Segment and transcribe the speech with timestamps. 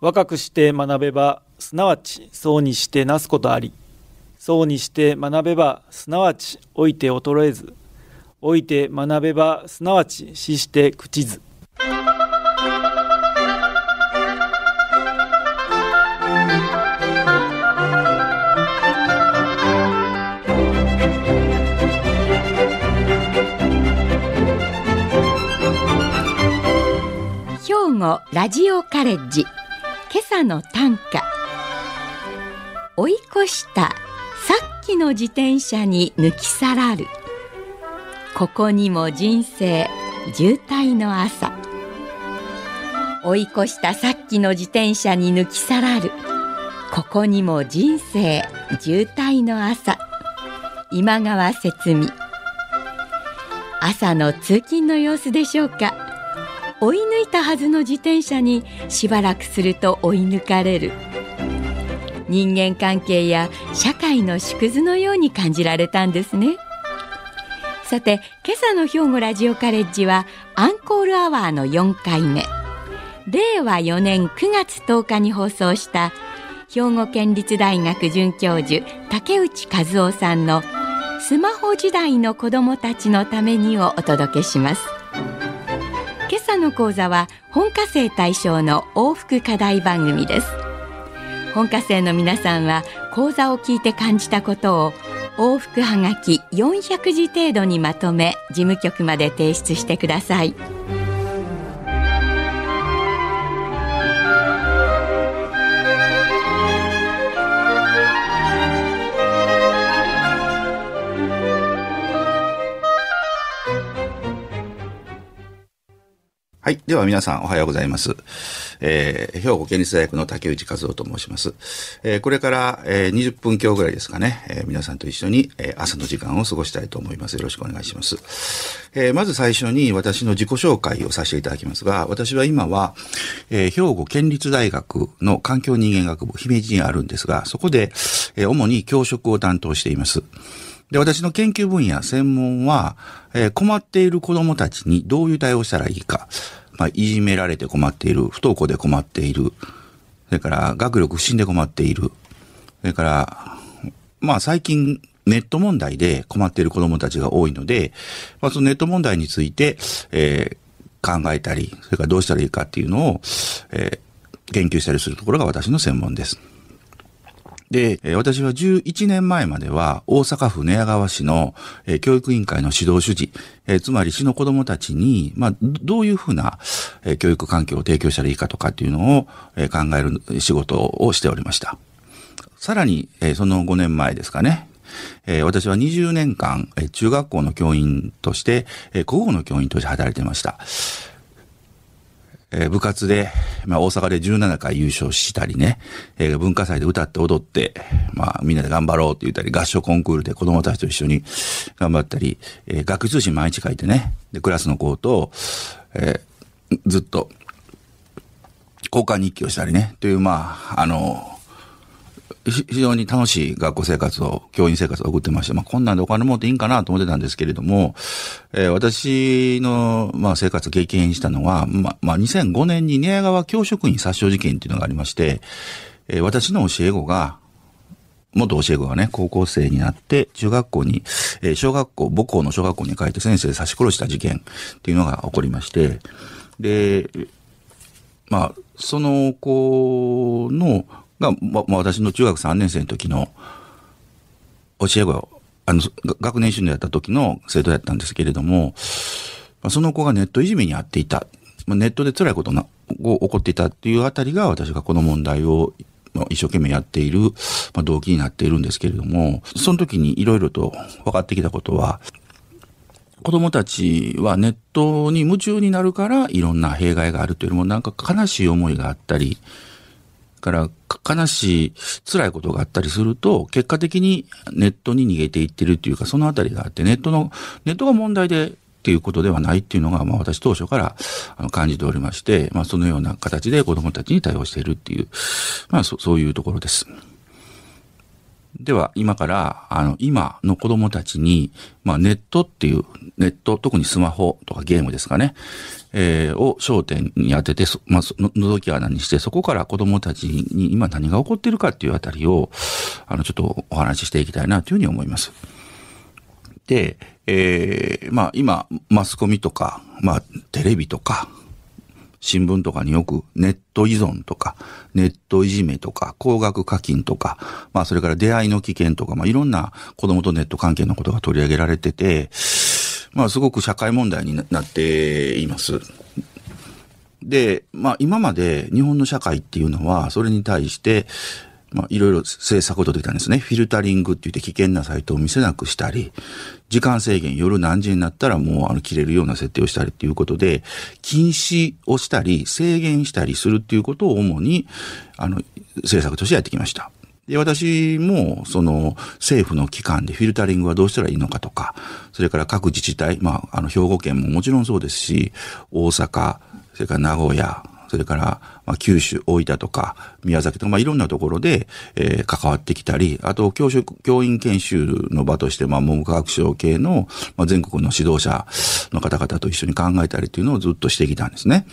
[0.00, 3.72] 若くして学べばすなわちそうにしてなすことあり。
[4.38, 7.74] そうにして学べばすなわち老いて衰えず。
[8.40, 11.42] 老いて学べばすなわち死して朽ちず。
[27.66, 29.44] 兵庫ラジオカレッジ。
[30.10, 31.22] 今朝の短歌。
[32.96, 33.92] 追い越したさ
[34.80, 37.06] っきの自転車に抜き去らる。
[38.34, 39.86] ここにも人生
[40.32, 41.52] 渋滞の朝。
[43.22, 46.10] 追い越したさっきの自転車に抜き去らる。
[46.94, 48.48] ここにも人生
[48.80, 49.98] 渋滞の朝。
[50.90, 52.08] 今川節美。
[53.82, 56.07] 朝の通勤の様子でしょうか。
[56.80, 60.92] 追い抜いたはずの自転車にしばらくすると追い抜かれる。
[62.28, 66.58] 人間関係や社会の縮図のように感じられたんですね。
[67.84, 72.44] さて今朝の兵庫ラジオカレッジはアンコールアワーの4回目。
[73.26, 76.12] 令和4年9月10日に放送した
[76.70, 80.62] 兵庫県立大学准教授竹内和夫さんの
[81.20, 84.97] スマホ時代の子どもたちのためにをお届けします。
[86.48, 90.48] 朝の講座は本科生対象の往復課題番組です。
[91.54, 94.92] 本科生の皆さんは講座を聞いて感じたことを
[95.36, 100.54] 往復はがき400字程度にまとめ事務局まで提出してください。
[116.68, 116.80] はい。
[116.86, 118.14] では皆さんおはようございます。
[118.80, 121.54] えー、兵庫県立大学の竹内和夫と申します。
[122.02, 127.36] えー、これから、えー、20分今日ぐらいですかね、えー、皆さんと一緒に、えー、朝の時間を過ごしたいと思います。
[127.36, 128.18] よろしくお願いします。
[128.92, 132.94] えー、まず最初に私の自己紹介をさせていただきますが、私は今は、
[133.48, 137.92] えー、兵庫県立大学の環境人間学部、姫路にあるんですが、そこで、
[138.36, 140.22] えー、主に教職を担当しています。
[140.90, 142.96] で、私の研究分野、専門は、
[143.34, 146.28] えー、困っている子供たちにどういう対応したらいいか。
[146.78, 149.52] まあ、いじめられて困っている、不登校で困っている、
[150.28, 152.12] それから学力不振で困っている、
[152.80, 153.58] それから、
[154.20, 157.92] まあ最近ネット問題で困っている子供たちが多いので、
[158.40, 159.76] まあそのネット問題について、
[160.12, 163.20] えー、考えたり、それからどうしたらいいかっていうのを、
[163.72, 166.38] えー、研究したりするところが私の専門です。
[167.70, 171.54] で、私は11年前までは大阪府寝屋川市の
[172.00, 173.30] 教育委員会の指導主事、
[173.82, 176.58] つまり市の子供たちに、まあ、どういうふうな
[177.18, 179.28] 教育環境を提供したらいいかとかっていうのを考
[179.98, 181.76] える仕事をしておりました。
[182.56, 184.66] さらに、その5年前ですかね。
[185.44, 188.66] 私は20年間、中学校の教員として、
[189.06, 190.58] 国語の教員として働いていました。
[192.50, 193.30] えー、部活で、
[193.66, 195.78] まあ、大阪で17回優勝したりね、
[196.18, 197.74] えー、文化祭で歌って踊って、
[198.14, 201.22] まあ、みんなで頑張ろうって言ったり、合唱コンクールで子供たちと一緒に
[201.76, 205.30] 頑張ったり、えー、学通信毎日書いてね、で、クラスの子と、
[205.94, 206.20] え、
[206.86, 207.28] ずっと、
[208.92, 211.37] 交換日記をしたりね、という、まあ、あの、
[212.44, 217.94] 非常に楽しい学校生活を、教員生活を送ってまして、まあ、こんなんでお金持っていいんかなと思ってたんですけれども、
[218.52, 225.40] えー、私の、まあ、生活を経験したのは、まあ、まあ、2005年に寝屋川教職員殺傷事件っていうのがありまして、
[226.08, 227.38] えー、私の教え子が、
[228.34, 231.02] 元教え子がね、高校生になって、中学校に、
[231.42, 234.42] えー、小学校、母校の小学校に帰って先生で刺し殺した事件
[234.76, 235.98] っていうのが起こりまして、
[236.60, 237.10] で、
[238.28, 240.84] まあ、その子の、
[241.20, 243.28] が、ま、あ、私の中学3年生の時の
[244.78, 245.28] 教え子、
[245.66, 245.82] あの、
[246.20, 248.74] 学年主任やった時の生徒やったんですけれども、
[249.62, 251.26] まあ、その子がネットいじめにあっていた。
[251.66, 255.74] まあ、ネットで辛いことが起こっていたっていうあたりが私がこの問題を
[256.30, 257.20] 一生懸命やっている、
[257.74, 260.72] まあ、動機になっているんですけれども、その時にいろいろと
[261.04, 262.00] 分かってきたことは、
[263.22, 269.38] 子供たちはネットに夢中になるからいろんな弊害があるというよりもなんか悲しい思いがあったり、
[270.40, 270.70] から
[271.08, 271.72] 悲しい
[272.10, 277.30] 辛いことがあったりすると結果的にネットに逃げていってるっていうかそのあたりがあってネットの
[277.64, 280.96] ネットが問題でっていうことではないっていうのが、まあ私当初から
[281.50, 285.08] 感じておりまして、まあそのような形で子供たちに対応しているっていう、
[285.68, 286.86] まあそそういうところです。
[288.60, 291.52] では、今から、あの、今の子供たちに、
[291.84, 292.82] まあ、ネットっていう、
[293.16, 295.34] ネット、特にスマホとかゲームですかね、
[295.92, 302.50] えー、を焦点に当てて、まあ、の、覗き穴にして、そこから子供たちに今何が起こっているかっていうあたりを、
[303.06, 305.32] あの、ちょっとお話ししていきたいなというふうに思います。
[306.66, 311.28] で、えー、まあ、今、マスコミとか、まあ、テレビとか、
[312.20, 314.56] 新聞とかによくネット依存とか、
[314.94, 317.38] ネットいじめとか、高額課金とか、
[317.72, 322.28] まあそれから出会いの危険とか、まあいろんな子供とネット関係のことが取り上げられてて、
[323.12, 325.80] まあすごく社会問題になっています。
[327.22, 331.06] で、まあ今まで日本の社会っていうのは、それに対して、
[331.70, 333.38] まあ、いろいろ政策を取ってきたんですね。
[333.38, 336.12] フィルタリングって言って危険なサイトを見せなくしたり、
[336.70, 340.62] 時間制限、夜何時になったらもうあの切れるような設定をしたりっていうことで、
[341.02, 344.66] 禁止をしたり、制限したりするっていうことを主に、
[345.18, 345.42] あの、
[345.76, 346.90] 政策としてやってきました。
[347.28, 351.74] で、私も、その、政府の機関でフィルタリングはどうしたらいいのかとか、
[352.12, 355.32] それから各自治体、まあ、あの、兵庫県ももちろんそうですし、
[355.70, 356.38] 大阪、
[356.74, 368.46] それから名古屋、それから、まあ、九州、大分とか、宮崎とか、まあ、いろんなところで、えー、関わってきたり、あと、教職、教員研修の場として、まあ、文部科学省系の、まあ、全国の指導者
[368.92, 371.66] の方々と一緒に考えたりっていうのをずっとしてきたんですね。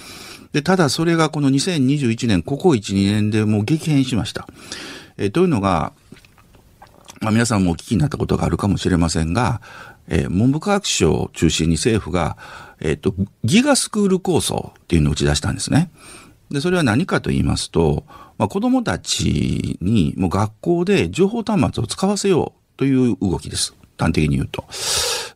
[0.54, 4.48] で、ただそれがこの2021年、ここ1、2年でもう激変しました。
[5.18, 5.94] えー、というのが、
[7.22, 9.62] まあ、皆さんもお聞きになったことがあるかもしれませんが、
[10.08, 12.38] えー、文部科学省を中心に政府が、
[12.80, 15.90] えっ、ー、と、ギガスクール構想っていうのを打ち出したんですね。
[16.52, 18.04] で、それは何かと言いますと、
[18.38, 23.76] まあ、子供たちにもう学校で情報端末を使わせようという動きです。
[23.98, 24.66] 端的に言うと。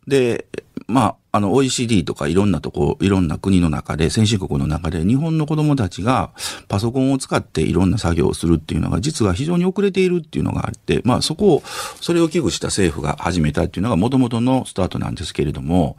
[0.06, 0.46] で、
[0.86, 6.30] まあ、あの OECD とかいろんなとこ、いろんな国の中で、先進国の中で日本の子供たちが
[6.68, 11.62] パソコンを使っていろんな作業をするっていうのが実は非常に遅れているっていうのがあって、まあそこを、
[12.00, 15.96] それを危惧した政府が始めたっていうのが元々のスタートなんですけれども、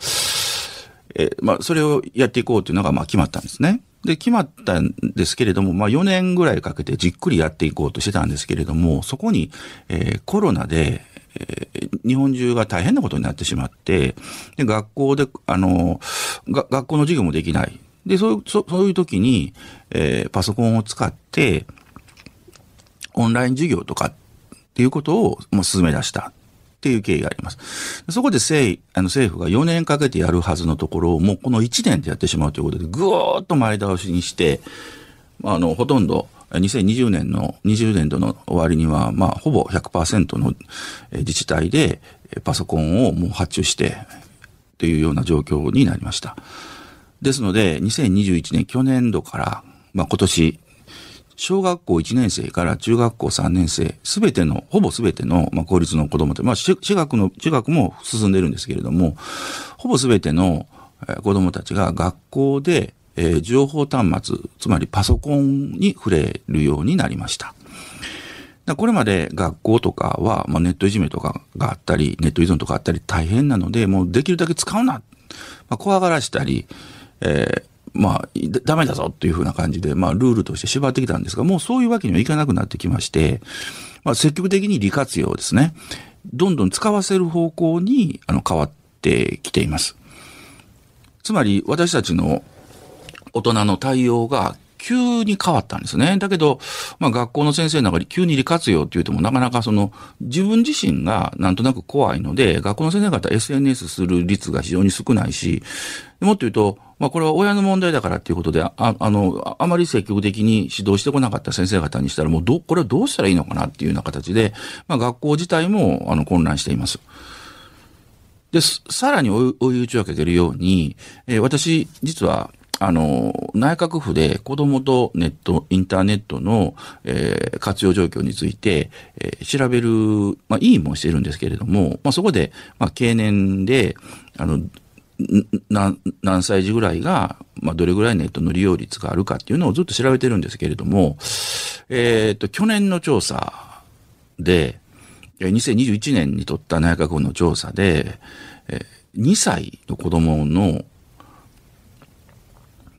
[1.15, 3.81] えまあそれをやっていこうっていうのがまあ決まったんですね。
[4.03, 9.51] で、決まったんですけれども、まあ4年ぐらいかけてじっくりやっていこうとしてたんですけれども、そこに、
[9.89, 11.05] えー、コロナで、
[11.39, 14.15] えー、日本中が大変なことになってしまって、
[14.57, 15.99] で、学校で、あの、
[16.49, 17.79] が学校の授業もできない。
[18.05, 19.53] で、そういう、そそういう時に、
[19.91, 21.65] えー、パソコンを使って、
[23.13, 24.13] オンライン授業とかっ
[24.73, 26.33] ていうことをもう進め出したっ
[26.81, 28.03] ていう経緯があります。
[28.09, 34.61] そこで政あの政府が4年かけてやるはずのところをもうこの1年でやってしまうということで、ぐーっと前倒しにして、
[35.43, 40.53] あの、ほとんど、2020年の、20年度の終わりには、まあ、ほぼ100%の
[41.11, 42.01] 自治体で
[42.43, 43.97] パソコンをもう発注して、
[44.77, 46.35] というような状況になりました。
[47.21, 49.63] ですので、2021年、去年度から、
[49.93, 50.59] まあ、今年、
[51.35, 59.15] 小学校1年生から中学校3年生、すべての、ほぼすべての、まあ、公立の子供って、まあ、私学の、中学も進んでるんですけれども、
[59.77, 60.67] ほぼすべての
[61.23, 67.53] 子供たちが学校でえー、情報端末、つまりパソコンに触れるようになりました。
[68.77, 74.93] これまで学校とかは、まあ、ネットいじめとかがあったり、ネット依存とかあったり大変なので、もうできるだけ使うな。
[74.93, 75.01] ま
[75.69, 76.65] あ、怖がらしたり、
[77.19, 77.63] えー、
[77.93, 78.29] まあ、
[78.63, 83.41] ダメだぞっていうふうな感じで、まあ、ルールとして縛ってきたんですが、もうそういうわけにはいかなくなってきまして、
[84.03, 85.75] まあ、積極的に利活用ですね。
[86.33, 88.71] どんどん使わせる方向に、あの、変わっ
[89.01, 89.95] てきています。
[91.23, 92.43] つまり、私たちの
[93.33, 96.17] 大人の対応が急に変わったんですね。
[96.17, 96.59] だけど、
[96.97, 105.61] まあ学校の先生の中に急に利活用って言ってもなかなかその自分自身がなんとなく怖いので、学校の先生方 SNS する率が非常に少ないし、
[106.19, 114.53] もっと言うと、まあこれは親の問題だからっていうことで、ああの、あまり積極的に指導してこなかった先生方にしたらもうど、これはどうしたらいいのかなっていうような形で、
[114.87, 116.99] まあ学校自体もあの混乱しています。
[118.51, 120.97] で、さらに追い打ちをかけてるように、
[121.27, 122.51] えー、私、実は、
[122.83, 126.73] あの、内閣府で子供とネット、インターネットの、
[127.03, 129.87] えー、活用状況について、えー、調べる、
[130.49, 133.95] まあ、委員もしてるんですけれども、まあ、そこで、まあ、経年で、
[134.35, 134.61] あの、
[135.69, 141.17] 何何歳児ぐらいが、まあ、どれぐらいネットの利用率があるかっていうのをずっと調べてるんですけれども、
[141.89, 143.83] えっ、ー、と、去年の調査
[144.39, 144.79] で、
[145.39, 148.19] 2021年に取った内閣府の調査で、
[149.15, 150.83] 2歳の子供の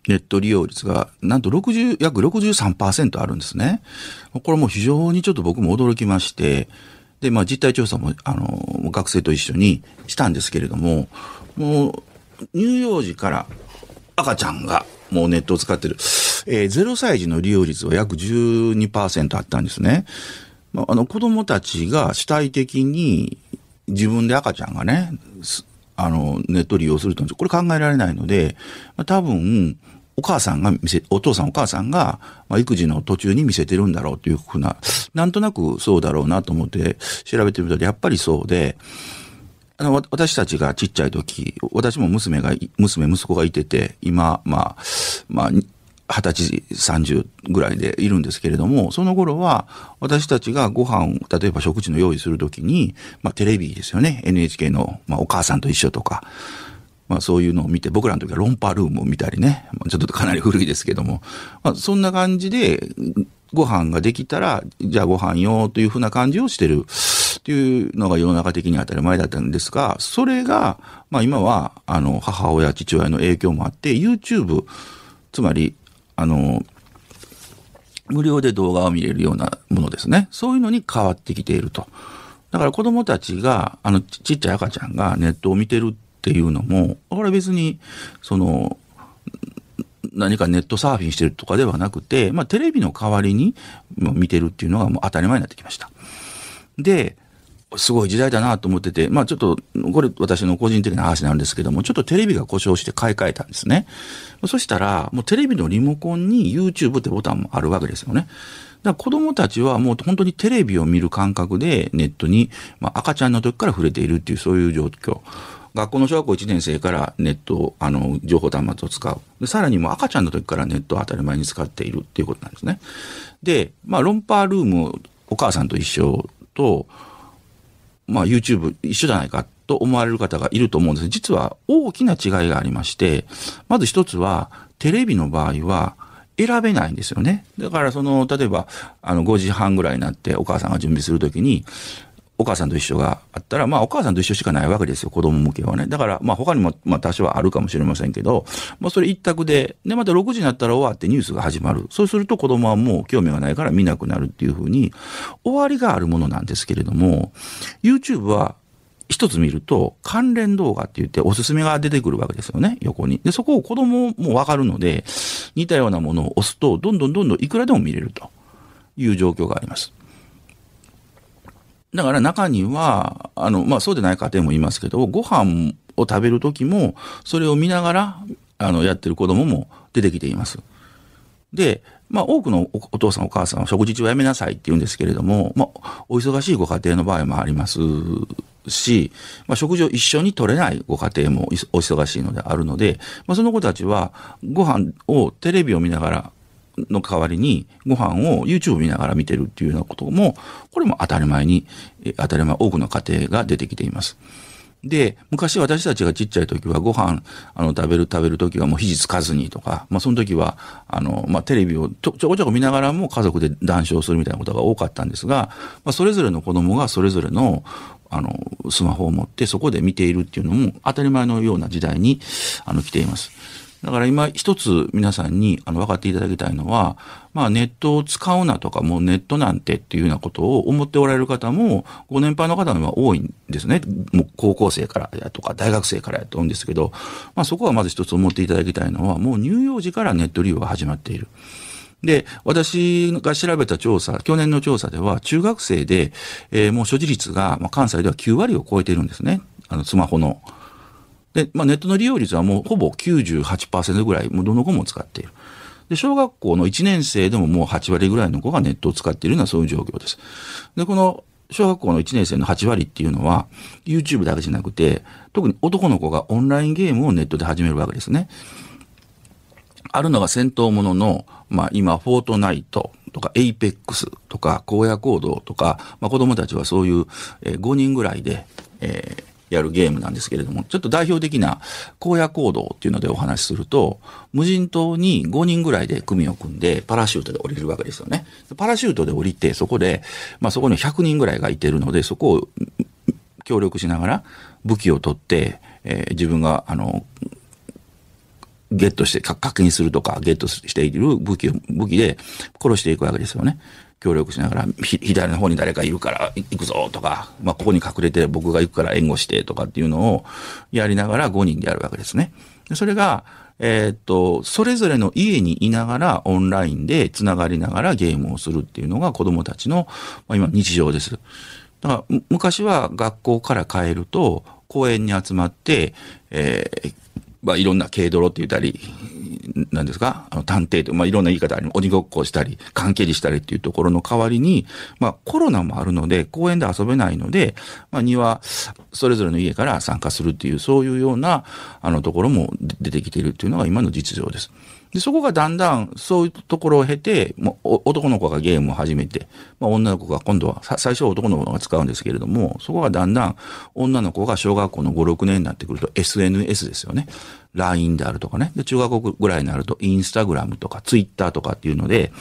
[0.09, 3.82] ネット利用率がなんと60、約63%あるんですね。
[4.42, 6.68] これも非常にちょっと僕も驚きまして、
[7.21, 11.09] で、まあ実態調査も、あの、学生と一緒にしたんですけれども、
[11.56, 12.02] もう、
[12.52, 13.47] 乳幼児から
[14.16, 15.97] 赤ちゃんがもうネットを使ってる、
[16.47, 20.06] えー、0歳児の利用率は約12%あったんですね。
[20.73, 23.38] まあ、あの子供たちが主体的に
[23.88, 25.12] 自分で赤ちゃんがね、
[25.97, 28.56] あの、ネット利用するとこれ考えられないので、
[28.97, 29.78] まあ、多分、
[30.16, 34.76] お母さんが見せ、お父さんお母さんが、まあ、育児の途中に見せてるんだろうというふうな、
[35.14, 38.76] なんとなくそうだろうなと思って調べてみたら、やっぱりそうで、
[39.78, 44.83] あの、私たちがちっちゃい時、私も娘が、娘、息子がいてて、今、まあ、
[45.28, 45.64] まあ、二
[46.33, 49.66] 十歳、三十ぐらいでいるんですけれども、その頃は、
[49.99, 54.23] 私たちがご飯を、例えば食事の用意するときに、まあ、テレビですよね。
[54.25, 56.23] NHK の、まあ、お母さんと一緒とか、
[57.12, 61.21] まあ、そういうのを見て、僕らの時はロンパールームを見たりね、まちょっとかなり古いですけども、
[61.62, 62.88] まあ、そんな感じで、
[63.52, 70.78] ご飯ができたら、じゃあご飯よというふうな感じをしてるっていうのが世の中的に当たり前だったんですが、それが、
[71.11, 74.64] まあ今は、あの、母親、父親の影響もあって、YouTube、
[75.33, 75.75] つまり、
[76.16, 76.64] あの、
[78.09, 80.28] 無料で動画を見れるようなものですね。
[80.31, 81.87] そういうのに変わってきていると。
[82.52, 87.80] だから子供たちが、あの、ちっちゃい赤ちゃんがネットを見てるっっていうのも、これ別に、
[88.22, 88.78] その、
[90.12, 93.56] 何かネットサーフィンしてるとかではなくて、まあテレビの代わりに
[93.96, 95.90] 見てるっていうのがもう当たり前になってきました。
[96.78, 97.16] で、
[97.76, 99.56] すごい時代だなと思ってて、まあちょっと、
[99.92, 103.86] これ私の個人的な話なんですけども、ちょっとテレビが故障して買い替えたんですね。
[104.46, 108.28] そしたら、もうテレビのリモコンに YouTube ってボタンもあるわけですよね。
[108.82, 112.50] だから子供たちはもう本当にテレビを見る感覚でネットに、
[112.80, 115.20] まあ、赤ちゃんの時から触れているっていうそういう状況。
[115.74, 119.20] 学校の小学校1年生からネット、あの、情報端末を使う。
[119.40, 122.80] でさらにもう赤ちゃんの時からネットを当たり前に使っているっていうことなんですね。
[123.42, 126.86] で、まあ、ロンパールーム、お母さんと一緒と、
[128.06, 133.24] まあ、YouTube 一緒じゃないかと思われる方がいると思うんです実は大きな違いがありまして、
[133.68, 135.96] まず一つは、テレビの場合は、
[136.38, 137.44] 選べないんですよね。
[137.58, 138.66] だからその、例えば、
[139.02, 141.64] あの、5時半ぐらいになってお母さんが準備するときに、
[142.42, 145.87] お母さんと一緒があったら、まあお母さんと一緒しかないわけですよ、子供向けはね。
[145.87, 148.44] だから、まあ他にも、まあ多少はあるかもしれませんけど、
[148.80, 151.87] まあそれ一択で、で、また6時になったら終わってニュースが始まる。
[151.90, 154.92] そうすると子供はもう興味がないから見なくなるっていうふうに、
[155.44, 157.32] 終わりがあるものなんですけれども、
[157.82, 158.56] YouTube は
[159.08, 163.20] 一つ見ると、関連動画って言っておすすめが出てくるわけですよね、横に。
[163.22, 165.04] で、そこを子供もわかるので、
[165.54, 168.30] 似たようなものを押すと、どんどんどんどんいくらでも見れると
[168.96, 169.92] いう状況があります。
[171.94, 176.94] だから中には、あの、まあ、そうでない家庭もいますけど、ご飯を食べるときも、
[177.25, 178.16] それを見ながら、
[178.58, 180.58] あの、やってる子供も出てきています。
[181.52, 187.80] で、まあ、多くのお父さんお母さんは食事中はやめなさいって言うんですけれども、まあ、お忙しいご家庭の場合もあります
[188.68, 189.12] し、
[189.46, 194.12] まあ、食事を一緒に取れないご家庭もお忙しいのであるので、まあ、その子たちは
[194.44, 196.32] ご飯をテレビを見ながら
[196.90, 200.36] の代わりにご飯を YouTube 見ながら見てるっていうようなことも、
[200.70, 201.66] これも当たり前に、
[202.16, 204.18] 当たり前多くの家庭が出てきています。
[204.84, 207.22] で、昔私たちがちっちゃい時はご飯、
[207.54, 210.58] あの、食べる食べる時はもう肘つかずにとか、まあその時は、
[210.88, 215.50] あの、まあテレビをちょちょこちょこ見ながらも家族で談笑するみたいなことが多かったんですが、
[215.84, 217.62] まあそれぞれの子供がそれぞれの、
[218.10, 218.34] あの、
[218.70, 222.20] スマホを持ってそこで見ているっていうのも当たり前のような時代に、
[222.64, 223.30] あの、来ています。
[223.82, 226.96] だから今一つ皆さんにあの分かっていただきたいのは、
[227.34, 233.80] まあネットを使うなとかもうネットなんてっていうようなことを思っておられる方もご年配の方が多いんですね。
[234.12, 236.92] もう高校生からやとか大学生からやと思うんですけど、
[237.34, 241.26] まあそこはまず一つ思っていただきたいのはもう乳幼児からネット利用が始まっている。
[242.04, 246.12] で、私が調べた調査、去年の調査では、中学生で、
[246.50, 249.40] えー、もう所持率が、まあ、関西では9割を超えているんですね。
[249.68, 250.42] あの、スマホの。
[251.34, 255.30] で、まあ、ネットの利用率はもうほぼ98%ぐらい、もうどの子も使っている。
[255.88, 260.18] で、小学校の1年生でももう8割ぐらいの子がネットを使っているようなそういう状況です。
[260.76, 263.46] で、この小学校の1年生の8割っていうのは、
[263.84, 268.28] YouTube だけじゃなくて、特に男の子がオンラインゲームをネットで始めるわけですね。
[269.92, 277.04] あるのが戦闘ものの、まあ今、 Fortnite とか、 Apex とか、荒野行動とか、まあ子供たちはそういう、
[277.42, 278.46] えー、5人ぐらいで、
[278.80, 279.24] えー、
[279.54, 281.61] やるゲームなんですけれども、ちょっと代表的な
[282.00, 284.00] 荒野行動っていうのでお話しすると、
[284.32, 288.25] 無人島に5人ぐらいで組を組んで、パラシュートで降りるわけですよね。
[288.56, 290.02] パラシュートで降りて、そこで、
[290.40, 292.49] まあそこに100人ぐらいがいてるので、そこを
[293.44, 294.25] 協力しながら
[294.64, 297.04] 武器を取って、えー、自分が、あの、
[298.71, 302.16] ゲットして、確認するとか、ゲットしている武器を、武器で
[302.61, 303.59] 殺していくわけですよね。
[304.02, 310.25] 協力しながら、左の方に誰かいるから行くぞとか、まあ、ここに隠れて僕が行くから援護してとかっていうのを
[310.73, 312.32] やりながら5人でやるわけですね。
[312.75, 313.25] それが、
[313.61, 319.87] えーっと、それぞれの家にいながらオンラインでつながりながらゲームをするっていうのが子供たちの、
[320.26, 321.12] まあ、今日常です。
[321.80, 325.94] だから昔は学校から帰ると公園に集まって、
[326.30, 327.01] えー
[327.42, 328.78] まあ、いろんな軽泥って言ったり、
[329.72, 330.28] なんですか？
[330.30, 334.66] あの探偵と、まあ、いろんな言い方あり鬼ごっこしたり、関係りしたりっていうところの代わりに、
[335.00, 337.54] まあ、コロナもあるので、公園で遊べないので、
[337.90, 338.40] まあ、庭、
[338.92, 341.44] それぞれの家から参加するっていう、そういうような、
[341.80, 344.50] あの、ところも出てきているっていうのが今の実情です。
[344.92, 349.26] で、そこがだんだんそういうところを経て、もう男の子がゲームを始めて、
[349.58, 353.37] まあ、女の子が今度は、最初は男の子が使うんですけれども、そこがだんだん
[353.75, 357.06] 女の子が小学校の5、6年になってくると SNS ですよね。
[357.54, 358.52] LINE であるとかね。
[358.54, 362.12] で、中学校ぐらいになるとインスタグラムとかツイッターとかっていうので、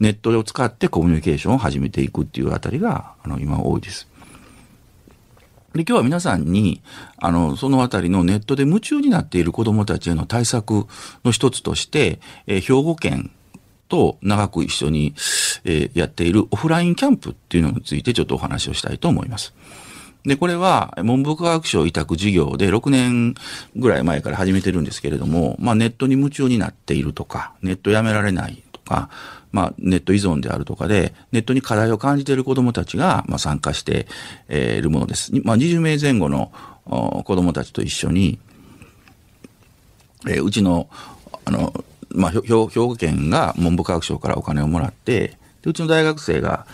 [0.00, 4.08] ネットを使ってコミュニケーションを始めていくっていうあたりが、あの、今多いです。
[5.76, 6.82] で、今日は皆さんに、
[7.18, 10.86] あの、そのあたりのネットで夢中になっている子供たちへの対策
[11.24, 13.30] の一つとして、えー兵庫県
[13.88, 15.14] と長く一緒に、
[15.64, 19.54] えーやっているオフラインキャンプっていうのについてちょっとお話をしたいと思います。
[20.24, 23.34] で、これは文部科学省委託事業で6年
[23.76, 29.08] ぐらい前から始めてるんですけれども、まあネットに夢中になっているとか、ネットやめられないとか、
[29.52, 34.06] まあネット依存であるとかで、ネットに課題を感じている子供たちが、まあ、参加して
[34.48, 35.32] いるものです。
[35.44, 36.52] まあ20名前後の
[36.86, 38.38] お子供たちと一緒に、
[40.26, 40.88] えーうちの、
[41.44, 41.72] あの、
[42.10, 46.66] まあ、兵庫県が文部科学省からお金をもらって、うちの大学生が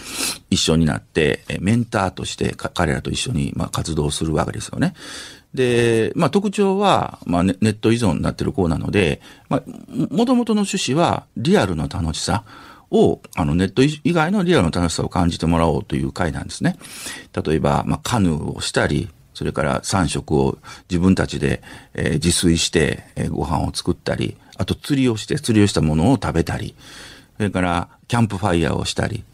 [0.50, 4.94] 一緒になって、メンターとして彼らと一緒に、ま、活動するわけですよね。
[5.54, 9.62] で、まあ、特徴は、まあネ、ット依存になってる子なので、まあ、
[10.10, 12.44] もともとの趣旨はリアルの楽しさ
[12.90, 16.76] を、あの、ネット以外のリアルの楽しさを感じてもらおうという回なんですね。
[17.44, 21.62] 例えば、まあ、カヌーをしたり、それから3食を自分たちで、
[21.94, 26.74] えー自炊して、えーご飯を作ったり、あと釣りをして、釣りをしたものを食べたり、
[27.36, 29.24] それからキャンプファイヤーをしたり、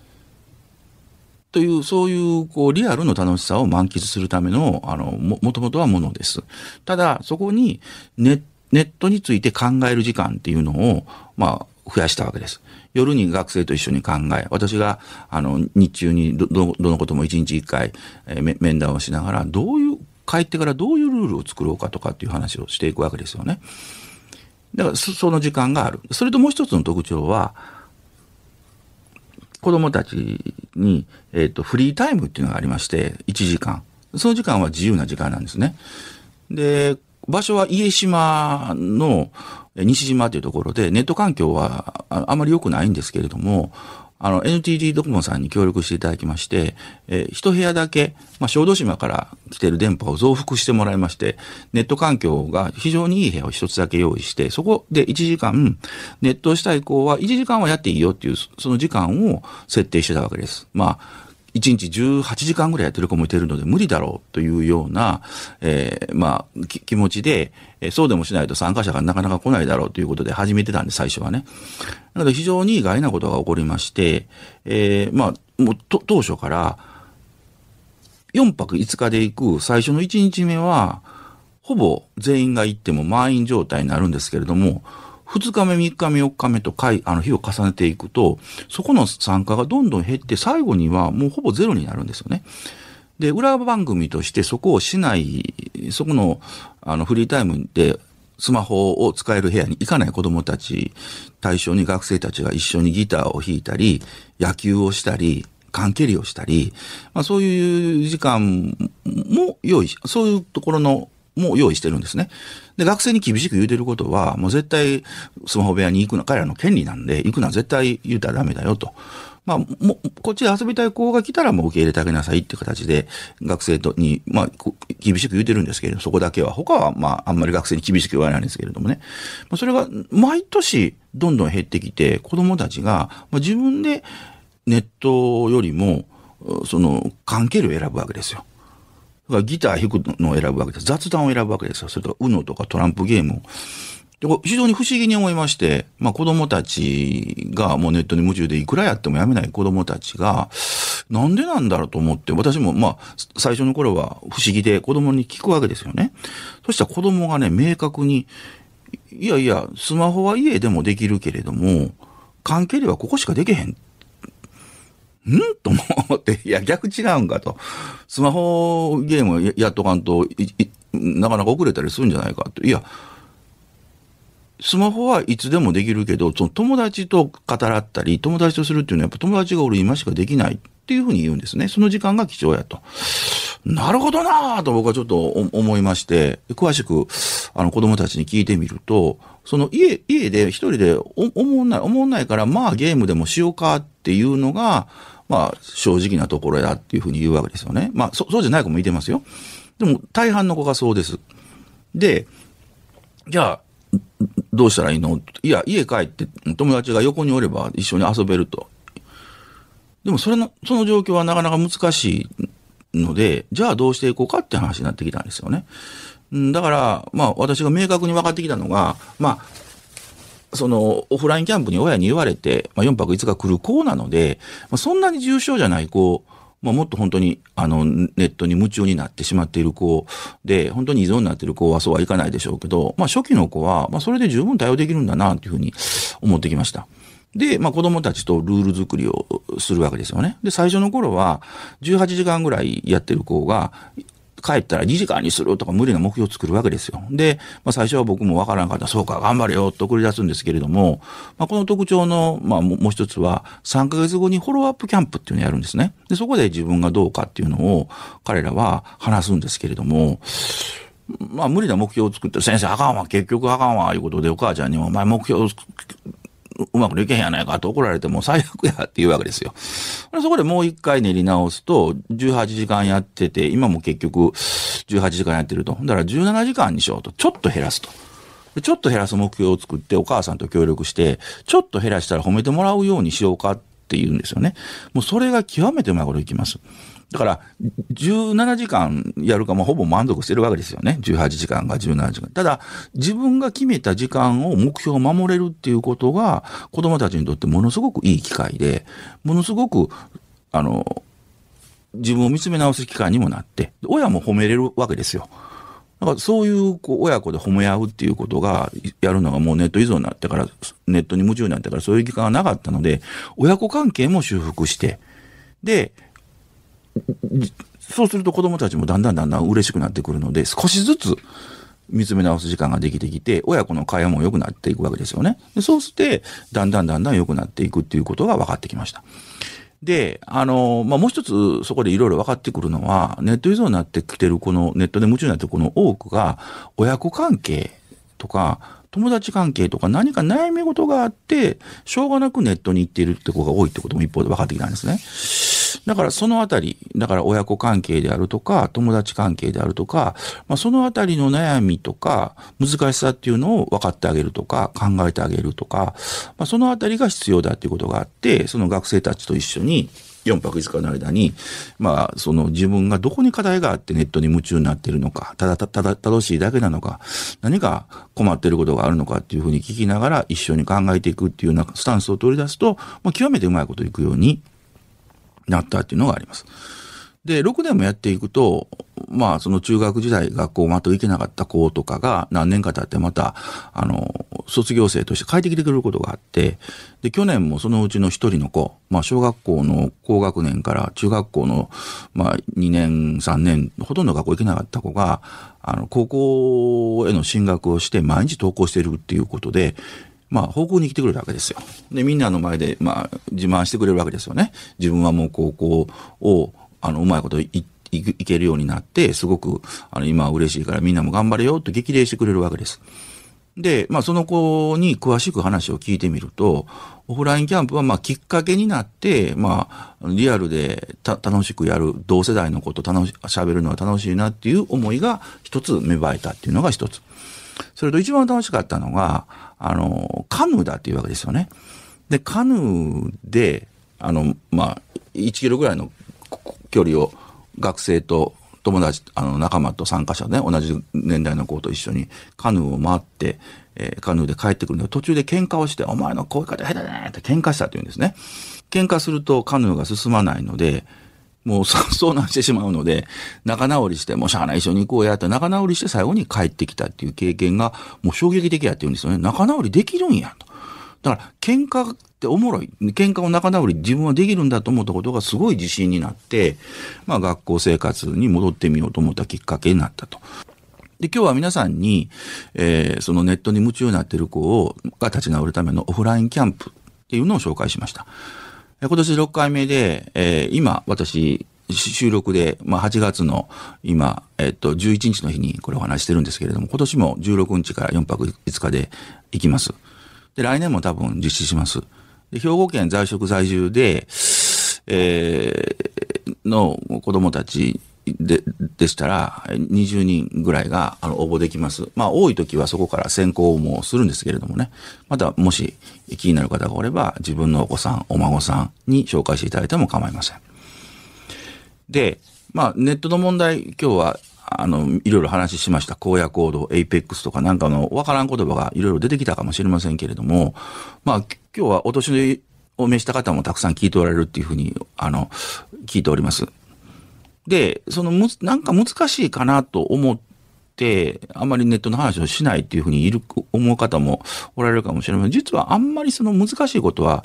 [1.51, 6.43] という、そういう、こう、リアルの楽しさを満喫するための、あの、も、もともとはものです。
[6.85, 7.81] ただ、そこに
[8.17, 12.61] ネ、ネットについて考える時間っていうのを、まあ、増やしたわけです。
[12.93, 14.99] 夜に学生と一緒に考え、私が、
[15.31, 17.93] あの、日中にど、どどのことも一日一回、
[18.27, 23.61] えー面談をしながら、どういう、帰ってからどういうルールを作ろうかとかっていう話をしていくわけですよね。
[24.75, 26.01] だからそ、その時間がある。
[26.11, 27.55] それともう一つの特徴は、
[29.61, 33.83] 子供たちに、えっ、と、フリータイムっていうのがありまして、1時間。
[34.17, 35.77] その時間は自由な時間なんですね。
[36.51, 39.31] で、場所は家島の
[39.77, 43.73] 西島というところで、ネット環境はあまり良くないんですけれども、
[44.21, 46.75] あの、NTT ドコモさんに協力していただきまして、
[47.07, 51.39] えー一部屋だけ、まあ、小豆島から来てる電波を増幅してもらいまして、
[51.73, 55.79] ネット環境が非常にいい部屋を一つだけ用意して、そこで1時間、
[56.21, 60.67] ネットした以降は1時間はやっていいよっていう、その時間を設定してたわけです。
[60.73, 65.23] まあ、1日18時間ぐらいやってる子もいてるので無理だろうというような、
[65.61, 71.45] えーまあ、気持ちで、えそうでもしないと参加者がなかなか来ないだろうということで始めてたんで、最初はね。
[72.15, 74.27] なので非常に意外なことが起こりまして、
[74.65, 76.79] えーまあ、もう当初から、
[78.35, 81.03] 4泊5日で行く最初の1日目は、
[81.63, 84.83] ほぼ全員が行っても満員状態になるんですけれども、
[85.29, 88.39] 2日目、3日目、4日目と回、あの日を重ねていくと、
[88.69, 92.43] そこの参加がどんどん減って、最後にはもうほぼゼロになるんですよね。
[93.19, 95.55] で、裏番組としてそこをしない、
[95.91, 96.41] そこの、
[96.81, 97.99] あの、フリータイムで、
[98.39, 100.93] スマホを使える部屋に行かない子供たち
[101.41, 104.01] 対象に学生たちが一緒にギターを弾いたり、
[104.39, 106.73] 野球をしたり、缶蹴りをしたり、
[107.15, 111.09] まあそういう時間も用意し、そういうところの
[111.39, 112.29] も用意してるんですね。
[112.77, 115.03] で、学生に厳しく言うてることは、もう絶対
[115.47, 118.95] スマホ部屋に行くの、彼らの権利なんで、行くのは絶対言うたらダメだよと。
[119.49, 123.09] まあ、も、こっちで遊びたい子が来たらもう受け入れてあげなさいっていう形で、
[123.41, 124.51] 学生とに、まあ、
[125.01, 126.53] 厳しく言うてるんですけれど、そこだけは。
[126.53, 129.01] 他は、まあ、あんまり学生に厳しく言われないんですけれどもね。
[129.49, 134.05] まあ、それが、毎年、どんどん減ってきて、子供たちが、まあ、自分で
[134.67, 136.05] ネットよりも、
[136.67, 138.45] その、関係を選ぶわけですよ。
[139.29, 140.87] だからギター弾くのを選ぶわけです。
[140.87, 141.89] 雑談を選ぶわけですよ。
[141.89, 143.43] それとか、UNO とかトランプゲームを。
[144.21, 150.51] で非常に不思議に思いまして、まあ子供たちがもうネットに夢中でいくらやってもやめない子供たちが、
[151.09, 152.99] なんでなんだろうと思って、私もまあ
[153.37, 156.13] 最初の頃は不思議で子供に聞くわけですよね。
[156.67, 158.27] そしたら子供がね、明確に、
[159.13, 161.93] いやいや、スマホは家でもできるけれども、
[162.43, 163.77] 関係ではここしかできへん。
[165.27, 165.39] ん？
[165.63, 167.57] と思って、いや、逆違うんかと。
[168.07, 170.27] スマホゲームややっとかんと
[170.93, 172.63] なかなか遅れたりするんじゃないかと。
[172.63, 172.83] いや、
[174.61, 181.69] スマホはいつでもできるけど、その友達と語らったり、友達とするっていうのはやっぱ友達が俺今しかできないっていうふうに言うんですね。
[181.69, 182.81] その時間が貴重やと。
[183.67, 187.07] なるほどなぁと僕はちょっと思いまして、詳しく
[187.53, 194.89] あの子供たちに聞いてみると、その家、家で一人で思んない、思んないからまあゲームでもしようかっていうのが、
[195.29, 197.91] まあ正直なところやっていうふうに言うわけですよね。
[197.93, 199.21] まあそそうじゃない子もいてますよ。
[199.79, 201.19] でも大半の子がそうです。
[201.95, 202.27] で、
[203.29, 203.61] じゃあ、
[204.55, 205.21] どうしたらいいの？
[205.43, 208.69] いや、家帰って友達が横におれば一緒に遊べると。
[210.05, 212.29] でもそれの、その状況はなかなか難し
[212.93, 215.65] いので、じゃあどうしていこうかって話になってきたんですよね。
[216.53, 224.39] だから、まあ私が明確に分かってきたのが、まあ、そのオフラインキャンプに親に言われて、まあ、4泊5日来る子なので、
[224.71, 226.25] まあ、そんなに重症じゃない子
[226.61, 230.07] まあ、もっと本当に、あの、ネットに夢中になってしまっている子
[230.45, 235.73] で、本当に依存になっている子はそうはいかないでしょうけど、まあ、初期の子は、まあ、それで十分対応できるんだな、というふうに
[236.21, 236.87] 思ってきました。
[237.35, 240.39] で、まあ、子供たちとルール作りをするわけですよね。
[240.43, 241.43] で、最初の頃は、
[241.83, 243.73] 18時間ぐらいやってる子が、
[244.43, 247.03] 帰ったら2時間にするとか無理な目標を作るわけですよ。
[247.11, 251.01] で、まあ、最初は僕もわからなかった、そうか、頑張れよって送り出すんですけれども、
[251.39, 255.93] まあ、この特徴の、まあ、もう一つは、3ヶ月後にフォローアップキャンプっていうのをやるんですね。
[256.09, 257.89] で、そこで自分がどうかっていうのを
[258.25, 260.21] 彼らは話すんですけれども、
[261.19, 265.49] まあ無理な目標を作って、先生あかんわ、結局あかんわ、いうことでお母ちゃんにも、お前目標を
[266.59, 269.55] うまくできへんやないかと怒られても最悪やって言うわけですよ。
[269.57, 275.79] そこでもう一回練り直すと、18時間やってて、今も結局18時間やってると。
[275.83, 277.13] だから17時間にしようと。
[277.13, 277.89] ちょっと減らすと。
[278.61, 284.55] ちょっと減らす目標を作ってお母さんと協力して、ちょっと減らしたら褒めてもらうようにしようかって言うんですよね。
[284.95, 286.59] もうそれが極めてうまいこといきます。
[287.11, 287.41] だから、
[287.93, 290.99] 17時間やるかもほぼ満足してるわけですよね。
[291.01, 292.29] 18時間が17時間。
[292.29, 292.61] ただ、
[292.95, 298.85] 自分が決めた時間を目標を守れるっていうことが、子供たちにとってものすごくいい機会で、
[299.25, 299.89] ものすごく、
[300.53, 301.03] あの、
[301.95, 305.29] 自分を見つめ直す機会にもなって、親も褒めれるわけですよ。
[306.01, 310.47] だからそういう親子で褒め合うっていうことがやるのがもうネット依存になってから、
[310.87, 313.01] ネットに夢中になってからそういう時間がなかったので、
[313.37, 314.99] 親子関係も修復して、
[315.65, 315.93] で、
[317.79, 321.17] そうすると子供たちもだんだんだんだん嬉しくなってくるので、少しずつ
[321.89, 325.39] 見つめ直す時間ができてきて、親子の会話も良くなっていくわけですよね。
[325.55, 329.03] でそうして、だんだんだんだん良くなっていくっていうことが分かってきました。
[329.83, 336.39] で、あの、まあ、もう一つそこでいろいろ分かってくるのは、ネット依存になってきてるこの、ネットで夢中になってるこの多くが、
[336.77, 337.71] 親子関係
[338.19, 344.99] とか、友達関係とか何か悩み事があって、しょうがなくネットに行っているって子が多いってことも一方で分かってきたんですね。
[345.89, 350.15] だからそのあたり、だから親子関係であるとか、友達関係であるとか、
[350.47, 355.95] まあ、そのあたりの悩みとか、難しさっていうのを分かってあげるとか、考えてあげるとか、
[356.37, 359.89] まあ、そのあたりが必要だっていうことがあって、その学生たちと一緒に、
[360.27, 361.33] 4泊5日の間に、
[361.79, 367.01] まあ、その自分がどこに課題があってネットに夢中になってるのか、ただただ正しいだけなのか、
[367.41, 374.43] 何か困ってることがあるのかっていうふうに聞きながら一緒に考えていくっていうようなスタンスを取り出すと、まあ、極めてうまいこといくように
[375.49, 376.47] なったっていうのがあります。
[377.25, 378.69] で、6年もやっていくと、
[379.09, 383.35] まあ、その中学時代学校まと行けなかった子とかが何年か経ってまた、
[383.75, 386.59] あの、卒業生として帰ってきてくれることがあって、
[387.03, 391.71] で、去年もそのうちの一人の子、まあ、小学校の高学年から中学校の、
[392.15, 395.21] まあ、2年、3年、ほとんど学校行けなかった子が、
[395.61, 399.77] あの、高校への進学をして毎日登校しているっていうことで、
[400.31, 401.59] まあ、方向に来てくれるわけですよ。
[401.91, 404.53] で、みんなの前で、まあ、自慢してくれるわけですよね。
[404.79, 405.89] 自分はもう高校
[406.21, 407.51] を、あの、うまいことい
[407.91, 412.81] いけるようになって、すごく、あの、今は嬉しいからみんなも頑張れよと激励してくれるわけです。
[413.57, 416.67] で、まあ、その子に詳しく話を聞いてみると、
[417.09, 427.03] オフラインキャンプは、まあ、きっかけになって、まあ、リアルで楽しくやる、同世代のこと楽し、喋るのは楽しいなっていう思いが一つ芽生えたっていうのが一つ。
[427.75, 429.27] それと一番楽しかったのが、
[429.59, 431.49] あの、カヌーだっていうわけですよね。
[432.09, 433.69] で、カヌーで、
[433.99, 434.83] あの、まあ、
[435.15, 435.91] 1キロぐらいの
[436.71, 437.13] 距離を
[437.59, 443.39] 学生と友達、あの、仲間と参加者ね、同じ年代の子と一緒にカヌーを回って、
[443.77, 448.15] えー、カヌーで帰ってくるの途中で喧嘩をして、お前のこういう方下手だねって喧嘩したって言うんですね。
[448.71, 450.85] 喧嘩するとカヌーが進まないので、
[451.49, 453.07] もう遭難してしまうので、
[453.47, 459.19] 仲直りして、もうしゃあない一緒に行こうやって仲直りして最後に帰ってきたっていう経験がもう衝撃的やって言うんですよね。
[459.19, 460.47] 仲直りできるんやと。
[461.01, 462.71] だから、喧嘩っておもろい。
[462.81, 466.57] 喧嘩を仲直り自分はできるんだと思ったことがすごい自信になって、
[467.07, 470.21] まあ学校生活に戻ってみようと思ったきっかけになったと。
[471.01, 472.11] で、今日は皆さんに、
[472.53, 478.07] えー、そのネットに夢中になってる子を、が立ち直るためのオフラインキャンプっていうのを紹介しました。
[478.81, 483.49] 今年6回目で、えー、今、私、収録で、まあ、8月の
[483.83, 488.89] 今、えっと、11日の日にこれお話してるんですけれども、今年も16日から4泊5日で
[489.33, 489.75] 行きます。
[490.37, 491.81] で、来年も多分実施します。
[492.31, 494.07] で、兵庫県在職在住で、
[494.87, 497.81] えー、の子供たち
[498.19, 498.43] で、
[498.77, 501.89] でしたら、20人ぐらいが、あの、応募できます。
[501.95, 504.71] まあ、多い時はそこから選考もするんですけれどもね。
[505.09, 505.75] また、もし
[506.17, 510.39] 気になる方がおれば、自分のお子さん、お孫さんに紹介していただいても構いません。
[511.89, 512.19] で、
[512.53, 515.97] まあ、ネットの問題、今日は、あの、いろいろ話しました。
[516.01, 520.55] 荒野行動、 Apex とかなんかのわからん言葉がいろいろ出てきたかもしれませんけれども、
[521.05, 521.17] まあ、
[521.57, 522.43] 今日はお年
[522.79, 525.31] を召した方もたくさん聞いておられるっていうふうに、あの、
[525.87, 526.47] 聞いております。
[527.49, 530.19] で、そのむ、なんか難しいかなと思っ
[530.77, 534.23] て、あんまりネットの話をしないっていうふうにいる、思う方も
[534.55, 535.33] おられるかもしれません。
[535.33, 537.25] 実はあんまりその難しいことは、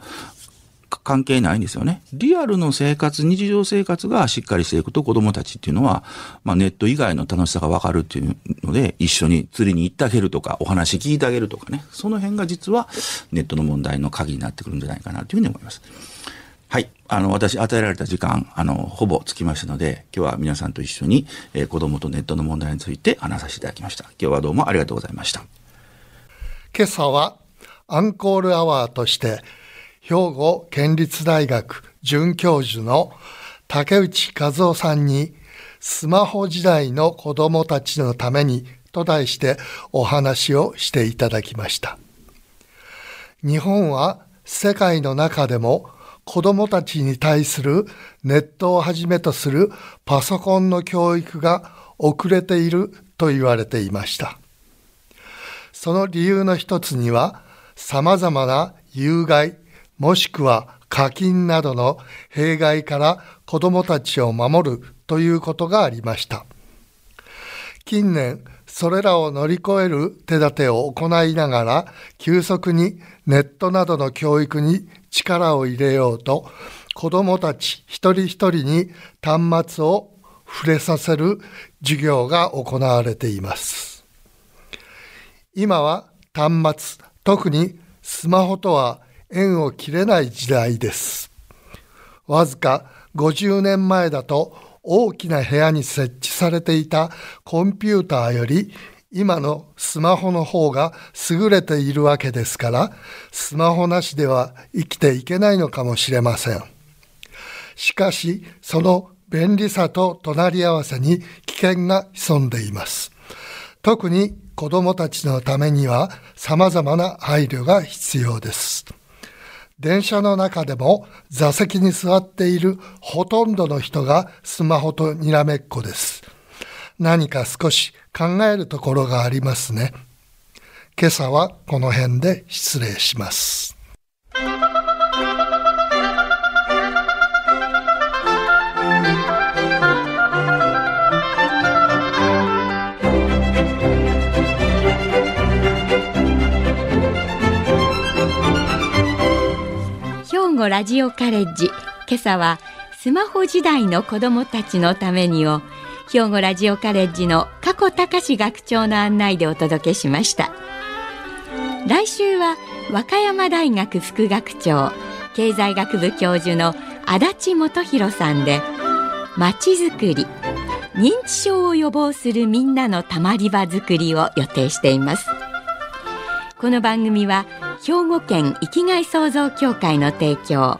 [1.03, 2.01] 関係ないんですよね。
[2.13, 6.03] リアルの生活、日常生活がしっかりしていくと子供たちっていうのは、
[6.43, 12.87] まあネット以外の楽しさがわかるっていうので、一緒に釣りに行ってあげるとか、お話聞いてあげるとかね、その辺が実は
[13.31, 15.81] ネットの問題の鍵になってくるんじゃないかなというふうに思います。
[16.73, 16.89] はい。
[17.07, 24.05] あの、私、与えられた時間、あの、ほぼつきましたので、今日は皆さんと一緒に、えー、子供とネットの問題について話させていただきました。
[24.19, 25.43] 今日はどうもありがとうございました。
[26.75, 27.37] 今朝は、
[27.87, 29.43] アンコールアワーとして、
[30.01, 33.13] 兵庫県立大学准教授の
[33.67, 35.35] 竹内和夫さんに
[35.79, 39.57] スマホ時代の子どもたちのためにと題して
[39.91, 41.99] お話をしていただきました。
[43.43, 45.93] 日本は世界の中でも
[46.25, 47.85] 子どもたちに対する
[48.23, 49.71] ネットをはじめとする
[50.05, 54.37] パソコンの教育が遅れていると言われていました。
[55.71, 57.41] その理由の一つには
[57.75, 59.57] 様々な有害
[59.97, 61.97] もしくは課金などの
[62.29, 66.45] 弊害から子どもたちを守るということがありました。
[67.85, 71.85] 近年、それらを乗り越える手立てを行いながら、
[72.17, 76.49] 急速にネットなどの教育に力を入れようと、
[76.95, 80.09] 子どもたち一人一人に端末を
[80.45, 81.39] 触れさせる
[81.83, 84.03] 授業が行われています。
[85.55, 91.31] 今は端末、特にスマホとは縁を切れない時代です。
[92.27, 97.11] わずか50年前だと大きな部屋に設置されていた
[97.43, 98.73] コンピューターより
[99.15, 100.91] 今のスマホの方が
[101.29, 102.91] 優れているわけですから、
[103.31, 106.63] スマホなしでは生きていけないのかもしれません。
[107.75, 113.11] しかし、その便利さと隣り合わせに危険が潜んでいます。
[113.83, 118.85] 特に子供たちのためには様々な配慮が必要です。
[119.79, 126.23] 電車の中でも座席に座っているほとんどの人がスマホとにらめっこです。
[126.99, 129.93] 何か少し考えるところがありますね。
[130.99, 133.75] 今朝はこの辺で失礼します。
[150.63, 151.65] 吾ラジオカレッジ
[152.07, 152.57] 今朝は
[152.97, 155.61] スマホ時代の子どもたちのためにを
[156.11, 160.51] 兵庫ラジオカレッジの加古隆学長の案内でお届けしました。
[161.87, 162.55] 来週は
[162.91, 164.91] 和歌山大学副学長
[165.35, 168.61] 経済学部教授の足立元弘さんで
[169.35, 170.27] まちづくり
[170.93, 175.27] 認知症を予防するみんなのたまり場づくりを予定しています。
[176.57, 177.45] この番組は
[177.83, 180.79] 兵庫県生きがい創造協会の提供。